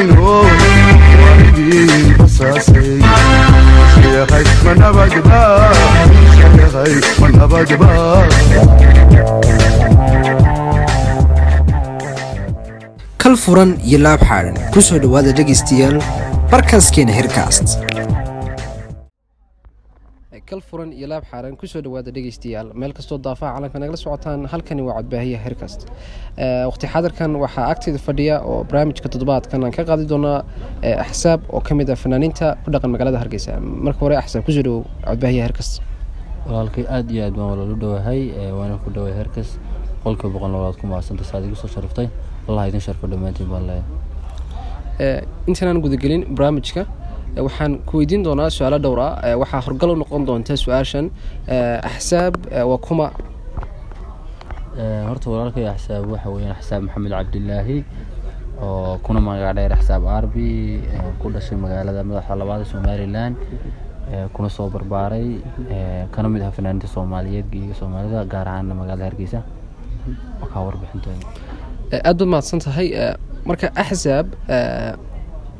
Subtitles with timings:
[0.00, 0.32] badino
[1.22, 2.92] waalidin basaasay
[3.94, 5.40] sheekhay ma nabadba
[6.36, 6.92] sheekhay
[13.22, 15.96] kal furan iyo laab xaaran ku soo dhowaada dhegaystayaal
[16.52, 17.66] barkaaskeena herkast
[20.50, 22.68] kal furan iyo laab xaaran ku soo dhowaada dhegaystayaal.
[22.80, 25.80] Meel kastoo daafaha calanka nagala socotaan halkani waa codbaahiya herkast
[26.70, 30.38] waqti xaadirkan waxaa agteeda fadhiya oo barnaamijka toddobaadkan aan ka qaadi doonaa
[31.04, 33.52] axsaab oo ka mid ah fanaaniinta ku dhaqan magaalada hargeysa.
[33.86, 35.72] Marka hore axsaab ku soo dhowow codbaahiya herkast
[36.46, 38.20] walaalkay aada iyo aad baan walaal u dhowahay
[38.58, 39.48] waana ku dhoway herkas
[40.04, 42.06] qolkiiba boqol labaad ku mahadsanta saad igu soo sharaftay
[42.48, 45.20] allah idin sharfo dhammaantiin baan leeyahay.
[45.50, 46.82] Intaanaan gudagelin barnaamijka
[47.36, 51.10] waxaan ku weydiin doonaa su'aalo dhowr ah waxaa horgal u noqon doonta su'aashan.
[51.90, 52.34] Axsaab
[52.70, 53.06] waa kuma
[55.08, 57.78] horta walaalkay axsaab waxa weeyaan axsaab maxamed cabdilaahi
[58.62, 60.82] oo kuna magac dheer axsaab arbi
[61.20, 63.32] ku dhashay magaalada madaxa labaad somalilan
[64.34, 65.28] kuna soo barbaaray
[66.14, 69.40] kana mid ah fanaaniinta soomaaliyeed iyo soomaalida gaar ahaan magaalada hargeysa.
[70.42, 71.24] Wakaa warbixintooda
[72.08, 72.88] aad baad mahadsan tahay
[73.48, 74.26] marka axsaab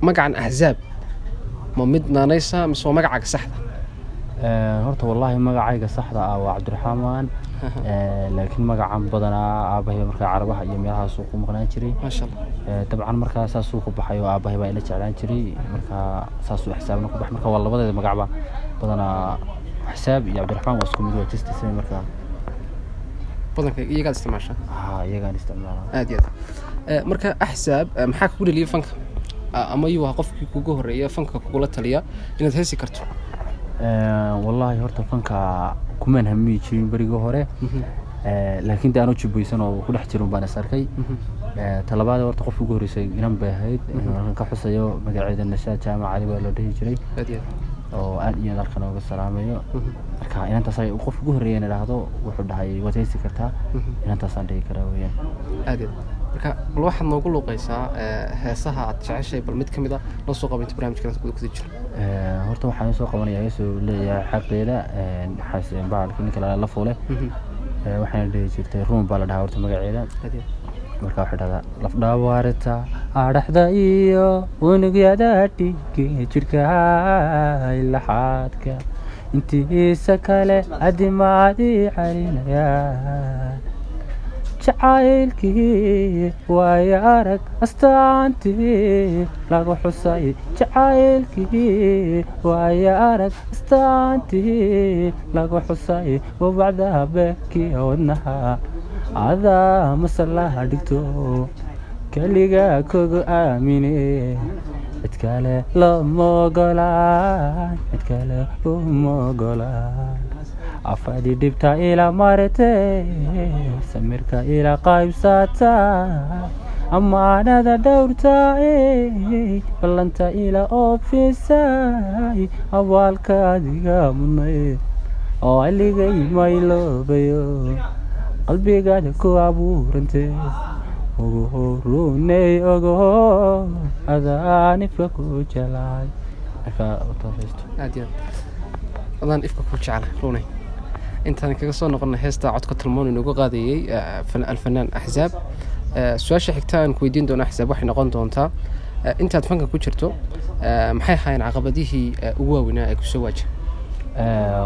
[0.07, 0.77] magacan axsaab
[1.81, 3.57] ma mid naanaysa mise waa magacaaga saxda?
[4.85, 7.27] Horta wallaahi magacayga saxda ah waa cabdiraxmaan
[8.37, 11.93] laakiin magacan badanaa aabahay markaa carabaha iyo meelahaasuu ku maqnaan jiray.
[12.05, 15.45] Allah dabcan markaa saasuu ku baxay oo aabahay baa ila jeclaan jiray.
[15.73, 18.27] Markaa saasuu xisaabna ku baxay marka waa labadeeda magacba
[18.81, 19.39] badanaa
[19.97, 22.03] xisaab iyo cabdiraxmaan waa isku mid waa justisay markaa
[23.57, 25.81] badanka iyagaad isticmaasha ha iyagaan isticmaala.
[25.97, 27.05] Aad iyo aad.
[27.11, 28.93] Marka axsaab maxaa kugu dhaliyay fanka
[29.53, 32.03] ama yuu ahaa qofkii kugu horreeya fanka kugula taliya
[32.39, 33.01] inaad heesi karto.
[34.45, 37.47] Wallaahi horta fanka kumaan hamiyi jirin berigii hore.
[38.69, 40.87] Laakiin de anoo jibbaysan oo ku dhex jirin baan is arkay.
[41.87, 43.81] Talabaad horta qofki ugu horreysay inan bay ahayd.
[43.95, 46.97] Markan ka xusayo magaceeda nashaad jaamac cali baa loo dhihi jiray.
[47.93, 49.57] Oo aad iyo aad halkan ooga salaamayo
[50.21, 51.97] marka inantaas ay qof ugu horreeya in idhaahdo
[52.27, 53.51] wuxuu dhahay waad heesi kartaa?
[54.07, 55.89] Inantaasaan dhihi karaa iyo
[56.33, 57.83] marka bal waxaad noogu luuqaysaa
[58.43, 61.69] heesaha aad jeceshay bal mid ka mid a noo soo qabaynta barnamijkan guda kuda jiro.
[62.49, 64.77] Horta waxaan soo qabanaya heesuu leeyahay xaqeeda
[65.93, 66.93] baalki ninka la fuule
[68.03, 70.03] waxaana dhihi jirtay ruum baa la dhahaa horta magaceeda.
[71.03, 72.75] Marka waxay dhahdaa lafdhabarta
[73.25, 74.27] adhaxda iyo
[74.71, 76.63] unugyada dhigge jidhka
[77.81, 78.75] ilaxaadka
[79.39, 80.59] intiisa kale
[80.89, 82.67] adimaadii calinaya
[84.65, 89.27] jacaylkii waayo arag astaantii.
[89.51, 90.25] Lagu xusay
[90.59, 95.13] jacaylkii waayo arag astaantii.
[95.35, 98.59] Lagu xusay wabacda beekii wadnaha
[99.29, 101.01] adaa masalaha dhigto.
[102.11, 104.37] Keliga kogu aamine
[105.03, 106.51] cid kale lama
[107.91, 109.33] cid kale uma
[110.85, 113.05] afadi dhibta ila marate
[113.93, 115.73] samirka ila qaybsata
[116.99, 118.37] ammaanada dhowrta
[119.81, 122.41] ballanta ila oofisay
[122.79, 124.77] abaalka adiga mudnay
[125.49, 127.43] oo aligay mayloobayo
[128.49, 130.25] qalbigaada ku abuurante
[131.23, 132.95] ugu horunay ogo
[134.15, 135.23] adaanifka ku
[139.23, 140.45] adaan ifka ku jecla runay
[141.29, 143.79] intaan kaga soo noqona heesta codka talmoon inoogu qaadayey
[144.53, 145.33] alfanaan axsaab
[146.25, 148.49] su'aasha xigta aan ku weydiin doona axsaab waxay noqon doontaa
[149.23, 150.09] intaad fanka ku jirto
[150.99, 152.07] maxay ahaayeen caqabadihii
[152.41, 153.45] ugu waaweynaa ee ku soo waaja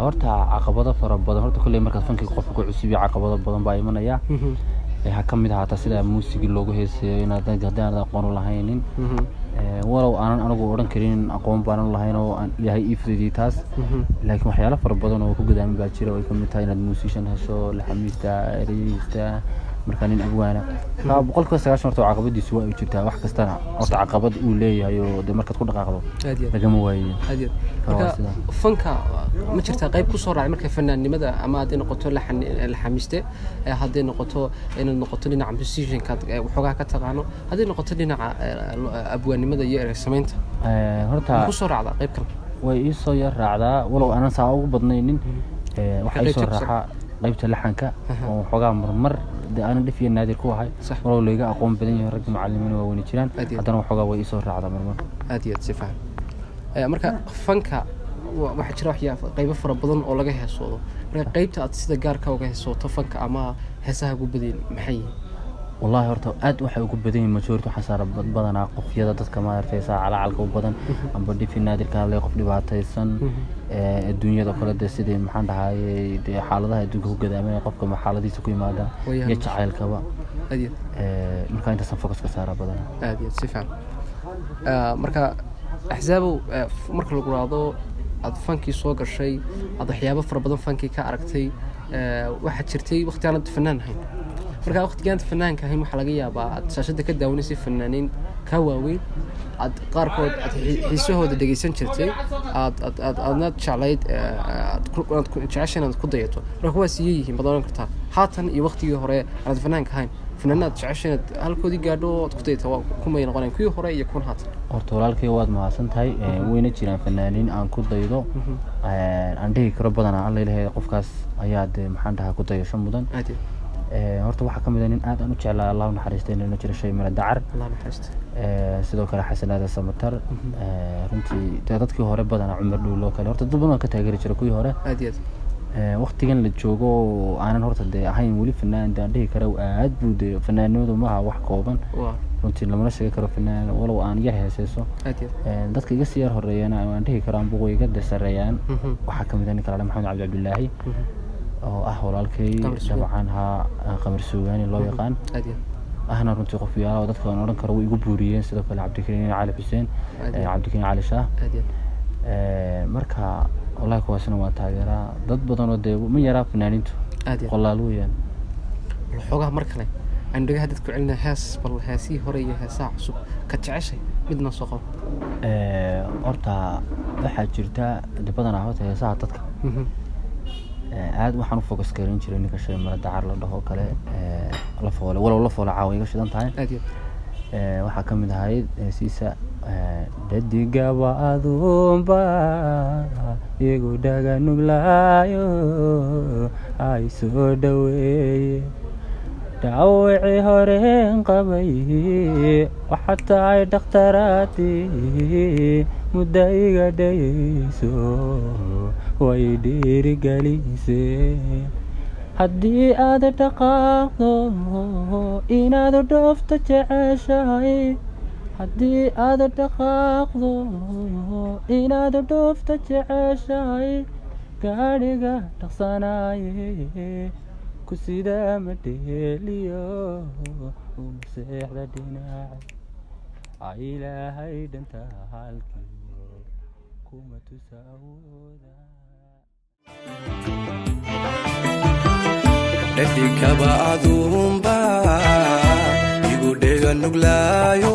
[0.04, 1.42] horta caqabado fara badan.
[1.44, 4.16] Horta kolley markaad fankiga qofka ku cusubiya caqabado badan baa imanaya.
[5.16, 8.80] Ha ka mid ahaataa sida muusigii loogu heeseeyo inaad haddaan aqoon u lahaynin
[9.92, 13.56] walow aanan anigu odhan karin aqoon baanan lahayn oo aan ilaahay ii fududiyey taas.
[14.28, 16.78] Laakiin waxyaalo fara badan oo ku gadaamin baa jira oo ay ka mid tahay inaad
[16.86, 18.32] muusishan hesho laxamiista
[18.62, 19.24] ereyista
[19.88, 20.60] markaa nin abwaana
[21.28, 23.54] boqolkiiba sagaashan horta caqabadiisu waa ay jirtaa wax kastana.
[23.80, 25.98] Horta caqabad uu leeyahay oo dee markaad ku dhaqaaqdo
[26.54, 27.50] lagama waayo aad iyo
[27.88, 28.92] aad Waa marka fanka
[29.56, 34.50] ma jirtaa qayb ku soo raacay marka fanaannimada ama hadday noqoto eh, hadday noqoto
[34.80, 36.12] inaad noqoto dhinaca musicianka
[36.46, 38.26] waxoogaa ka taqaano hadday noqoto dhinaca
[39.16, 42.26] abwaannimada iyo erey samaynta Eh, horta ku soo raacdaa qayb kale
[42.66, 45.18] way ii soo yar raacdaa walow aanan saa ugu badnaynin
[45.76, 46.46] Eh, waxaa ii soo
[47.24, 47.86] Qaybta laxanka
[48.28, 49.14] oo waxoogaa marmar
[49.54, 50.98] dee aanan dhif iyo naadir ku ahay Sax.
[51.04, 54.40] walow layga aqoon badan yahay ragga macalimiin waa weyni jiraan haddana waxoogaa way ii soo
[54.40, 54.96] raacdaa marmar.
[55.32, 55.94] Aad iyo aad si fahan
[56.76, 57.08] Eh, marka
[57.46, 57.78] fanka
[58.40, 60.76] wa- waxaa jira waxyaa qaybo fara badan oo laga heesoodo.
[61.12, 63.54] Marka qaybta aad sida gaarka uga heesooto fanka ama
[63.86, 65.12] heesaha ugu badan maxay yihiin
[65.82, 69.80] wallahi horta aad waxay ugu badan yihiin majority waxaa saara bad- badanaa qofyada dadka maaragtay
[69.88, 70.74] saa calacalka u badan.
[71.16, 73.08] Amba dhifi naadirka hadlay qof dhibaataysan.
[73.70, 78.40] Ee, adduunyada kale dee sidii maxaan dhahayey dee xaaladaha adduunka ku gadaamanaya qofka ma xaaladiisa
[78.44, 79.98] ku yimaada iyo jacaylkaba.
[80.52, 83.66] Ee, markaa intaasan focus ka saara badanaa aad iyo si fiican.
[84.70, 85.22] Ah, marka
[85.94, 86.66] axsaabow eh,
[86.98, 87.60] marka lagu raado
[88.26, 89.34] aad fankii soo gashay
[89.80, 91.46] aad waxyaabo fara badan fankii ka aragtay
[91.96, 93.98] eh, waxaa jirtay waqti aanad fanaan ahayn
[94.66, 98.06] marka waqtigaanad fanaanka ahayn waxaa laga yaabaa aad shaashadda ka daawanaysay fanaaniin
[98.50, 99.00] kaa waaweyn
[99.64, 102.08] aad qaarkood aad xi- xiisahooda dhegeysan jirtay
[102.62, 106.40] aad aad aad aadnaad jeclayd aad ku- aad ku- dayato.
[106.62, 110.10] Marka kuwaas iyay yihiin baad oran kartaa haatan iyo waqtigii hore aanad fanaanka ahayn
[110.42, 114.24] fanaanaad jeceshay inaad halkoodii gaadho aad ku dayata waa kumay noqoneen kuwii hore iyo kuwan
[114.28, 114.48] haatan.
[114.72, 118.24] Horta walaalkay waad mahadsan tahay ee, wayna jiraan fanaaniin aan ku daydo.
[118.84, 121.08] Ee, aan dhihi karo badanaa alla ilahay qofkaas
[121.44, 123.06] ayaa dee maxaan dhahaa ku dayasho mudan.
[123.14, 123.28] Aad
[124.26, 126.92] horta waxaa ka mid a nin aad aan u jeclaa allah naxariistay inuu jiro shay
[126.92, 127.42] mala dacar.
[128.36, 130.14] Ee, sidoo kale xasan aadan samatar
[130.64, 133.28] Ee, runtii dee dadkii hore badanaa cumar dhuuloo kale.
[133.28, 134.74] Horta dad badan ka taageeri jira kuwii hore.
[136.02, 139.92] Waqtigan la joogo oo aanan horta dee ahayn weli fanaan dee aan dhihi karo aad
[140.00, 141.78] buu dee fanaanimadu maaha wax kooban.
[142.42, 144.86] Runtii lamana sheegi karo fanaan walow aan yar heeseyso
[145.74, 148.96] dadka iga sii yar horeeyana aan dhihi karo anbugu iga de sareeyaan Mhm.
[149.06, 151.02] waxaa ka mid ah ninka maxamed cabdi cabdilaahi Mhm.
[151.68, 155.14] Oo ah walaalkay dabcan haa qamar suugaani loo yaqaan.
[156.14, 159.30] Ahna runtii qof yaalla oo dadka aan odhan karo way igu buuriyeen sidoo kale cabdikariin
[159.36, 159.86] cali xuseen
[160.20, 161.26] cabdikariin cali shaah
[162.96, 163.46] marka
[163.80, 166.92] wallahi kuwaasina waa taageeraa dad badan oo dee ma yaraa fanaaniintu?
[167.50, 168.10] Qolaal weeyaan.
[169.28, 169.86] Xoogaha mar kale
[170.34, 173.14] aan dhagaha dadku celina hees bal heesihii hore iyo heesaha cusub.
[173.48, 174.80] Ka jeceshay midna soo qabo.
[176.26, 176.54] Horta
[177.24, 177.86] waxaa jirta
[178.36, 179.40] badanaa horta heesaha dadka.
[179.64, 179.84] Mhm.
[180.92, 184.50] Aad waxaan u focus garin jiray ninka shay mala dacar la dhaho kale ee,
[184.82, 186.50] la foole walow la foole caawa iga shidan tahay.
[187.54, 189.36] Ee, waxaa ka mid ahayd heesiisa
[189.66, 192.20] ee, dadigaba adunba
[193.60, 195.44] igu dhaga nuglaayo
[196.78, 198.62] ay soo dhaweeye
[199.64, 201.68] dhaawacii horeen qabay
[202.92, 207.92] waxaa tahay dhakhtaraadii muddo iga dhayayso
[209.26, 211.28] way dhiirigelisee
[212.40, 214.32] haddii aad dhaqaaqdo
[215.60, 217.76] inaad dhoofto jeceshahay.
[218.58, 220.50] Haddii aad dhaqaaqdo
[221.78, 223.92] inaad dhoofto jeceshahay.
[224.64, 226.68] Gaadhiga dhaqsanaaye
[227.88, 229.82] ku sidaa ma dheeliyo
[231.00, 235.02] uma seexda dhinaca ilaahay dhanta
[235.32, 236.28] halkiyo
[237.08, 238.74] kuma tusa awooda
[242.96, 244.76] dhadigaba aduunba
[246.32, 247.94] igu dhega nuglaayo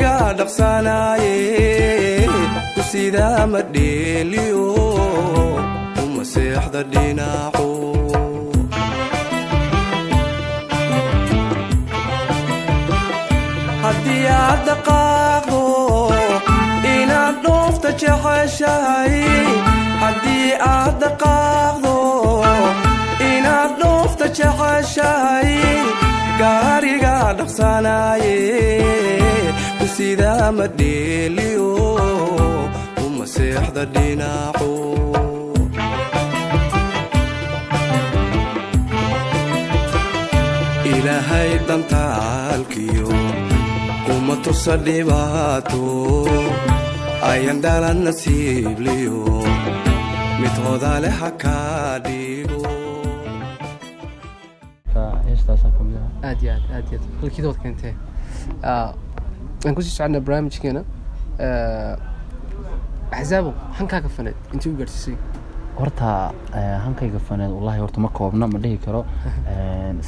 [0.00, 1.34] gaariga dhaqsanaaye
[2.74, 4.64] ku sidaa ma dheeliyo
[6.02, 7.68] uma seexda dhinaco
[13.84, 15.60] haddii aad dhaqaaqdo
[16.94, 19.16] inaad dhoofta jeceshahay
[20.02, 21.94] haddii aad dhaqaaqdo
[23.32, 25.52] inaad dhoofta jeceshahay
[26.40, 28.36] gaariga dhaqsanaaye
[29.68, 31.68] ku sidaa ma dheeliyo
[33.06, 34.70] uma seexda dhinaco
[40.92, 43.08] ilaahay dhantaalkiyo
[44.06, 45.82] kuma tusa dhibaato.
[47.30, 49.20] Ayan dhalan nasiibliyo
[50.40, 52.62] mid hodale ha kaa dhigo.
[54.96, 55.16] Ah.
[56.28, 57.02] Aad aad aad aad.
[57.20, 57.94] Halkiida wad keentee
[58.72, 58.88] Ah,
[59.66, 60.82] aan ku sii soconnaa barnaamijkeena
[63.18, 65.16] axsaabo hankaaga faneed intii u gaadhsiisay
[65.80, 66.08] horta
[66.86, 69.00] hankayga faneed wallahi horta ma koobna ma dhihi karo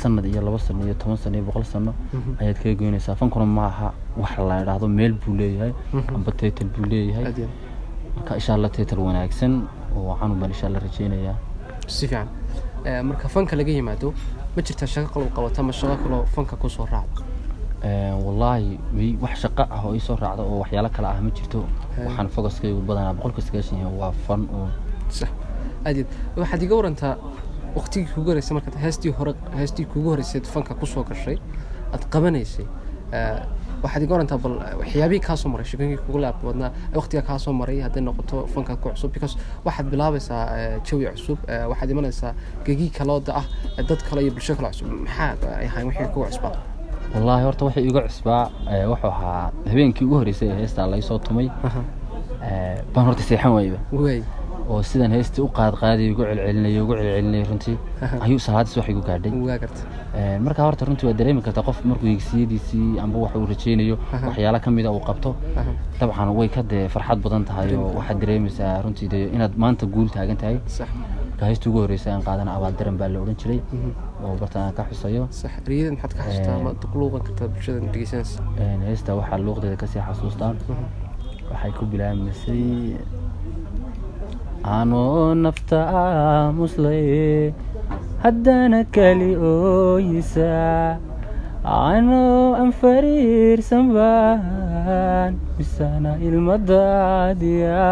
[0.02, 1.94] sanad iyo laba sano iyo toban sano iyo boqol sano
[2.40, 3.88] ayaad kaga goynaysaa fankuna ma aha
[4.22, 5.72] wax la idhaahdo meel buu leeyahay
[6.16, 7.24] amba title buu leeyahay
[8.16, 9.52] marka insha allah title wanaagsan
[9.96, 11.36] oo canug baan insha allah rajeynayaa
[11.86, 12.28] si fiican
[13.08, 14.14] marka fanka laga yimaado
[14.56, 17.22] ma jirtaa shaqo qalab qabata ama shaqo kaloo fanka ku soo raacda
[18.24, 18.78] wallaahi
[19.20, 21.64] wax shaqo ah oo isoo raacda oo waxyaalo kale ah ma jirto.
[22.06, 24.68] Waxaan focuskaygu badanaa boqolka sagaashan yahay waa fan oo
[25.86, 27.14] aad waxaad iga warantaa
[27.76, 31.38] waqtigii kugu horeysay markaad heestii hore heestii kugu horeysayd fanka ku soo gashay
[31.94, 32.66] aad qabanaysay
[33.82, 37.52] waxaad iga warantaa bal waxyaabihii kaa soo maray shaqooyinkii kugu laabta badnaa waqtigaa kaa soo
[37.52, 39.34] maray hadday noqoto fanka ku cusub because
[39.66, 41.38] waxaad bilaabaysaa jawi cusub
[41.70, 42.32] waxaad imanaysaa
[42.66, 43.46] gegii kalooda ah
[43.88, 46.54] dad kale iyo bulsho kale cusub maxaa ay ahayn wixii kugu cusbaa
[47.14, 48.44] wallaahi horta waxay iga cusbaa
[48.92, 51.48] wuxuu ahaa habeenkii ugu horreysay ee heestaa laysoo tumay.
[52.48, 54.22] Eh, baan horta seexan waayba waay
[54.72, 57.76] oo sidan heestii u qaad qaadayay ugu celcelinayay ugu celcelinayay runtii.
[58.26, 59.32] Ayuu sahaadis wax igu gaadhay.
[59.48, 59.82] Waa garta
[60.18, 64.58] Eh, marka horta runtii waa dareemi kartaa qof markuu higsiyadiisii amba wax uu rajeynayo waxyaala
[64.64, 65.34] ka mida uu qabto.
[66.00, 70.08] Dabcan way ka dee farxad badan tahay oo waxaad dareemaysaa runtii dee inaad maanta guul
[70.16, 70.58] taagan tahay.
[71.30, 73.60] Marka heestii ugu horreysay aan qaadana abaal daran baa la odhan jiray
[74.26, 75.22] oo barta aan ka xusayo.
[75.68, 76.54] Riyadan maxaad ka xasuustaa?
[76.60, 78.40] Ama luuqan kartaa bulshada dhegeysanaysa
[78.88, 80.52] heesta waxaa luuqdeeda ka sii xasuustaa
[81.52, 82.96] waxay ku bilaabmaysay
[84.78, 87.52] anoo nafta aamuslay
[88.24, 90.50] haddana kali ooyisa
[91.64, 97.86] anoo aan fariirsan baan misana ilmadaadiya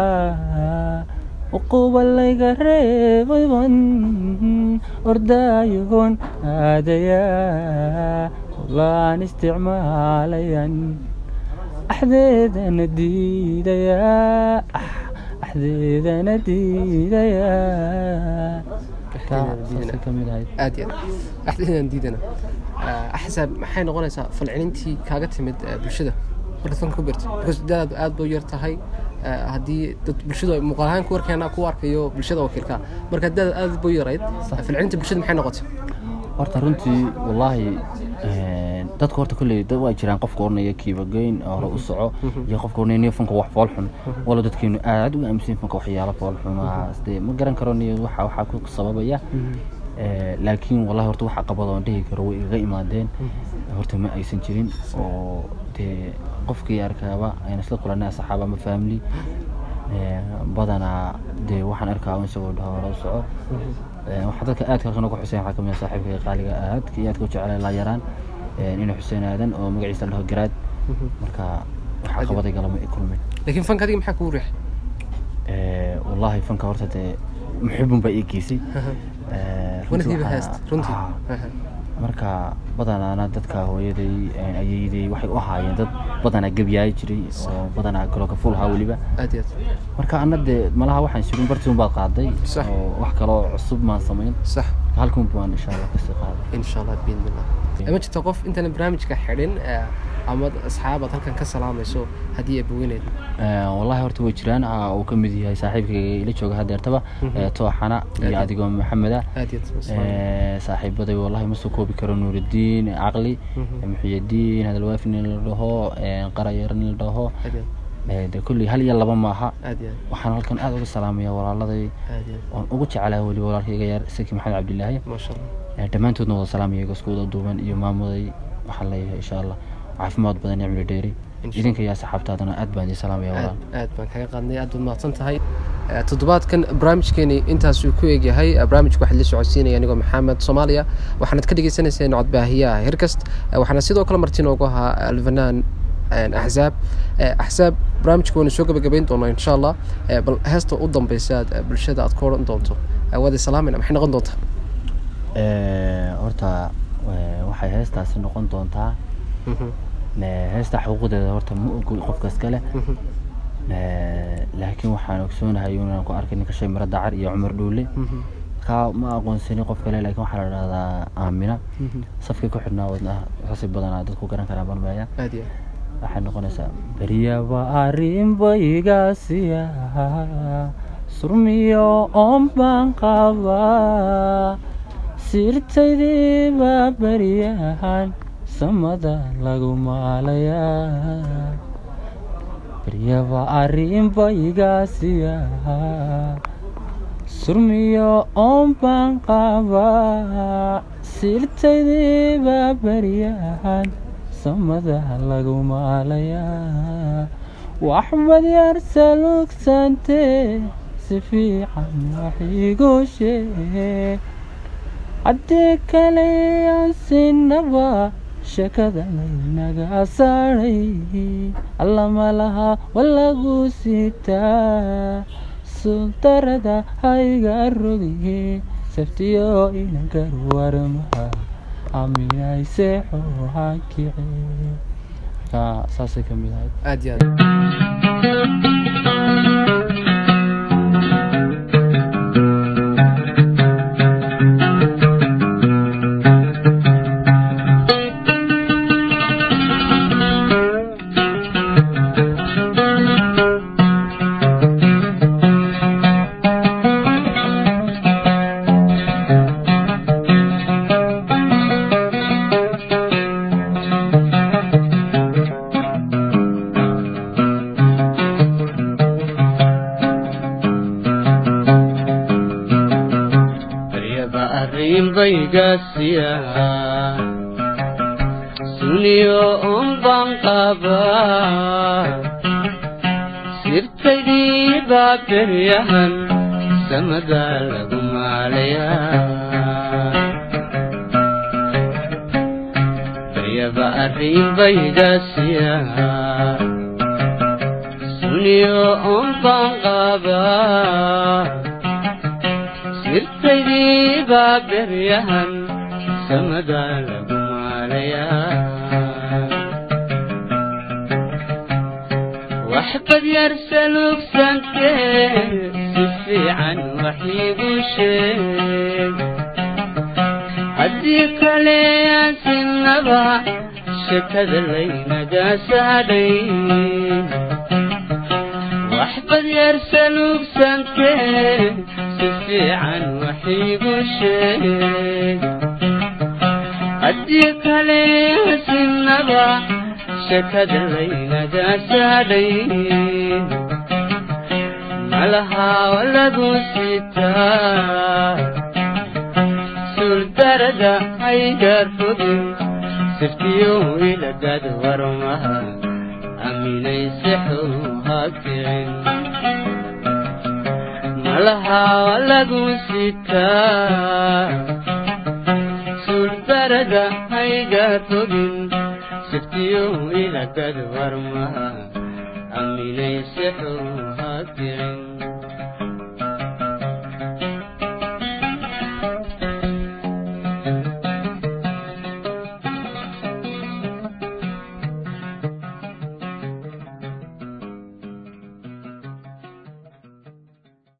[1.57, 3.73] uquba layga reebayban
[5.11, 6.13] ordaayoon
[6.47, 7.23] aadaya
[8.75, 10.73] baan isticmaalayan
[11.93, 13.99] axdeedana diidaya
[15.45, 17.51] axdeedana diidaya
[19.11, 19.97] Axdeedana diidana.
[20.03, 22.17] ka mid ahayd aad iyo aad axdinaan diidana
[22.81, 26.13] Ah, axsaab maxay noqonaysaa falcelintii kaaga timid bulshada?
[26.63, 28.73] Markaad fanka ku birtay because dadaad aad bay u yar tahay
[29.23, 32.79] haddii dad bulshadu ay muuqaal ahaan ku warkeena ku arkayo bulshada wakiilka
[33.11, 34.21] marka dadaad aad bay u yarayd.
[34.49, 35.63] Falcelinta bulshada maxay noqotay?
[36.37, 37.67] Horta runtii wallaahi
[38.23, 42.07] een, dadka horta kolley dad waa jiraan qofka oranaya kiibageyn hore u soco
[42.47, 43.87] iyo qofka oranaya niyo fanka wax fool xun.
[44.25, 46.57] Walo dadkeenu aad u aaminsan fanka waxyaalo fool xun.
[46.59, 49.19] Ah sidee ma garan karo niyo waxa waxaa ku sababaya.
[50.01, 53.07] Eh, laakiin wallahi horta waxa qabada oon dhihi karo way igaga imaadeen
[53.77, 55.45] horta ma aysan jirin oo
[55.77, 56.13] dee
[56.47, 58.99] qofkii arkaaba ayna isla kulanay asxaab ama family
[59.91, 60.21] Eh,
[60.55, 63.23] badanaa dee waxaan arkaa isagoo dhaho u soco.
[64.09, 67.09] Eh, waxaa dadka aadka halkan uga xuseyn waxaa ka mid ah saaxiibkayga qaaliga aadka iyo
[67.11, 68.01] aadka u jeclay laa yaraan.
[68.83, 70.51] Inuu xuseen aadan oo magaciisa la dhaho garaad
[71.21, 71.43] marka
[72.05, 73.19] waxaa qabaday galama i kulmay.
[73.45, 74.53] Laakiin fanka adiga maxaa kugu riixay
[75.53, 77.09] Eh, wallaahi fanka horta dee
[77.61, 78.59] muxibun baa ii geysay
[79.35, 80.95] Eh, runtii
[82.03, 82.29] marka
[82.77, 85.89] badanaana dadka hooyaday een, ayeeyday waxay u ahaayeen dad
[86.23, 87.21] badanaa gebyaay jiray
[87.53, 88.95] oo badanaa galooka fulhaa weliba.
[89.97, 92.27] Marka anna dee malaha waxaan surin bartiun baad qaaday
[92.73, 94.33] oo wax kaloo cusub maan samayn.
[94.43, 94.65] Sax.
[94.97, 96.13] Halkun baan insha allah ka sii
[97.29, 97.45] illah
[97.93, 99.83] ma jirta qof intaan barnaamijka xidhin eh,
[100.27, 102.05] ama asxaabaad halkan ka salaamayso
[102.37, 103.03] haddii ay bogeyneyd
[103.41, 104.63] Eh, wallahi horta way jiraan.
[104.63, 106.99] Ah, uu ka mid yahay saaxiibkayga ila jooga hadeertaba
[107.35, 109.19] eh, tooxana iyo adigoo maxameda.
[109.97, 113.33] Eh, saaxiibaday wallahi ma soo koobi karo nuurudiin caqli
[113.91, 115.69] muxiyadiin hadalwaafin in la dhaho
[116.37, 117.31] qarayar in la dhaho.
[118.07, 119.53] Dee kulley hal iyo laba maaha.
[120.11, 121.89] Waxaan halkan aad uga salaamaya walaaladay.
[122.53, 124.97] Oon ugu jecelahay weli walaalkayga yar saki maxamed cabdilaahi
[125.91, 128.29] dhammaantoodna wada salaamaya iyaga isku wada duuban iyo maamuday.
[128.67, 129.57] Waxaan leeyahay insha allah
[129.99, 131.11] caafimaad badan cimri dheeri.
[131.59, 133.31] Idinka iyo asxaabtaadana aad baan idin salaamaya
[133.79, 135.37] aad baan kaga qaadnay aad baad mahadsan tahay.
[136.09, 140.83] Toddobaadkan barnaamijkeeni intaasuu ku egyahay Eh, barnaamijka waxaa la socodsiinaya anigoo maxamed soomaaliya.
[141.21, 143.19] Waxaanad ka dhegeysaneyseen codbaahiyaha hirkast
[143.53, 145.63] Eh, waxaana sidoo kale marti noogu ahaa alfanaan
[146.43, 146.73] axzaab
[147.45, 149.73] axzaab barnaamijka waynu soo gabagabayn doonaa insha allah.
[150.25, 152.73] Bal heesta u dambeysa aad bulshada aad ku odhan doonto.
[153.13, 154.35] Eh, waad islaamayna maxay noqon doontaa?
[156.21, 156.71] Horta
[157.49, 158.89] waxay heestaasi noqon doontaa
[160.55, 162.95] heesta xuquuqdeeda horta ma ogol qofkas kale mhm,
[163.71, 168.19] Eh, laakiin waxaan ogsoonahay inaan ku arkay ninka shay miro dacar iyo cumar dhuule mhm,
[168.65, 170.89] ka ma aqoonsanin qof kale laakiin waxaa la dhahdaa
[171.23, 171.55] aamina
[172.25, 173.13] safkii ku xidhnaa wadna
[173.49, 175.05] xasi badanaa dadku garan karaa barmeeya
[176.01, 176.69] waxay noqonaysaa
[176.99, 179.63] beryaba arrinbaygaasiya
[181.19, 181.87] surmiyo
[182.25, 184.57] oon baan qabaa
[185.29, 188.07] sirtaydiiba beryahan
[188.61, 191.57] samada lagu maalayaa
[192.85, 195.35] baryaba arrinba igaasiya
[197.41, 203.89] surmiyo oon baan qabaa sirtaydiiba baryahan
[204.43, 204.99] samada
[205.31, 207.25] lagu maalayaa
[207.89, 210.61] waxbad yar salugsantee
[211.05, 212.37] si fiican wax
[212.69, 214.21] igu sheeg
[215.25, 216.29] haddii kale
[216.77, 216.93] aan
[218.53, 220.81] sheekada laynaga saaray
[221.83, 225.23] allama laha walagu sitaa
[225.81, 228.61] suldarada hayga rogi
[228.95, 231.25] saftiyo inagar warmaha
[231.99, 233.21] aaminay seexo
[233.55, 234.13] hankice
[235.95, 238.80] saasay ka mid ahayd aad iyo aad
[288.91, 290.11] maalayaa
[293.35, 295.73] baryaba arrinbaygasiya
[298.19, 298.83] suniyo
[299.17, 301.45] un baan qabaa
[303.01, 305.51] sirtaydii baa beryahan
[306.27, 308.45] samada lagu maalayaa
[312.73, 315.25] waxbad yar salugsantee
[315.93, 317.70] si fiican wax iigu
[320.79, 321.79] haddii kale
[322.17, 323.21] aan sinaba
[324.05, 326.33] shekada laynaga saadhay
[328.97, 331.71] waxbad yar salugsantee
[332.17, 335.39] si fiican wax iigu sheeg
[337.03, 338.01] haddii kale
[338.67, 339.45] sinaba
[340.27, 342.49] shekada laynaga saadhay
[345.21, 348.41] malaha lagu sitaa
[349.93, 352.41] suurdarada haygar fogin
[353.21, 353.73] siftiyo
[354.09, 355.57] iladad warmaha
[356.47, 357.61] aaminay sixu
[358.07, 358.89] hakicin
[361.27, 361.83] malaha
[362.31, 364.49] lagu sitaa
[366.07, 367.05] suurdarada
[367.35, 368.73] haygar fogin
[369.29, 369.85] siftiyo
[370.23, 371.67] iladad warmaha
[372.57, 373.73] aaminay sixu
[374.21, 374.97] hakicin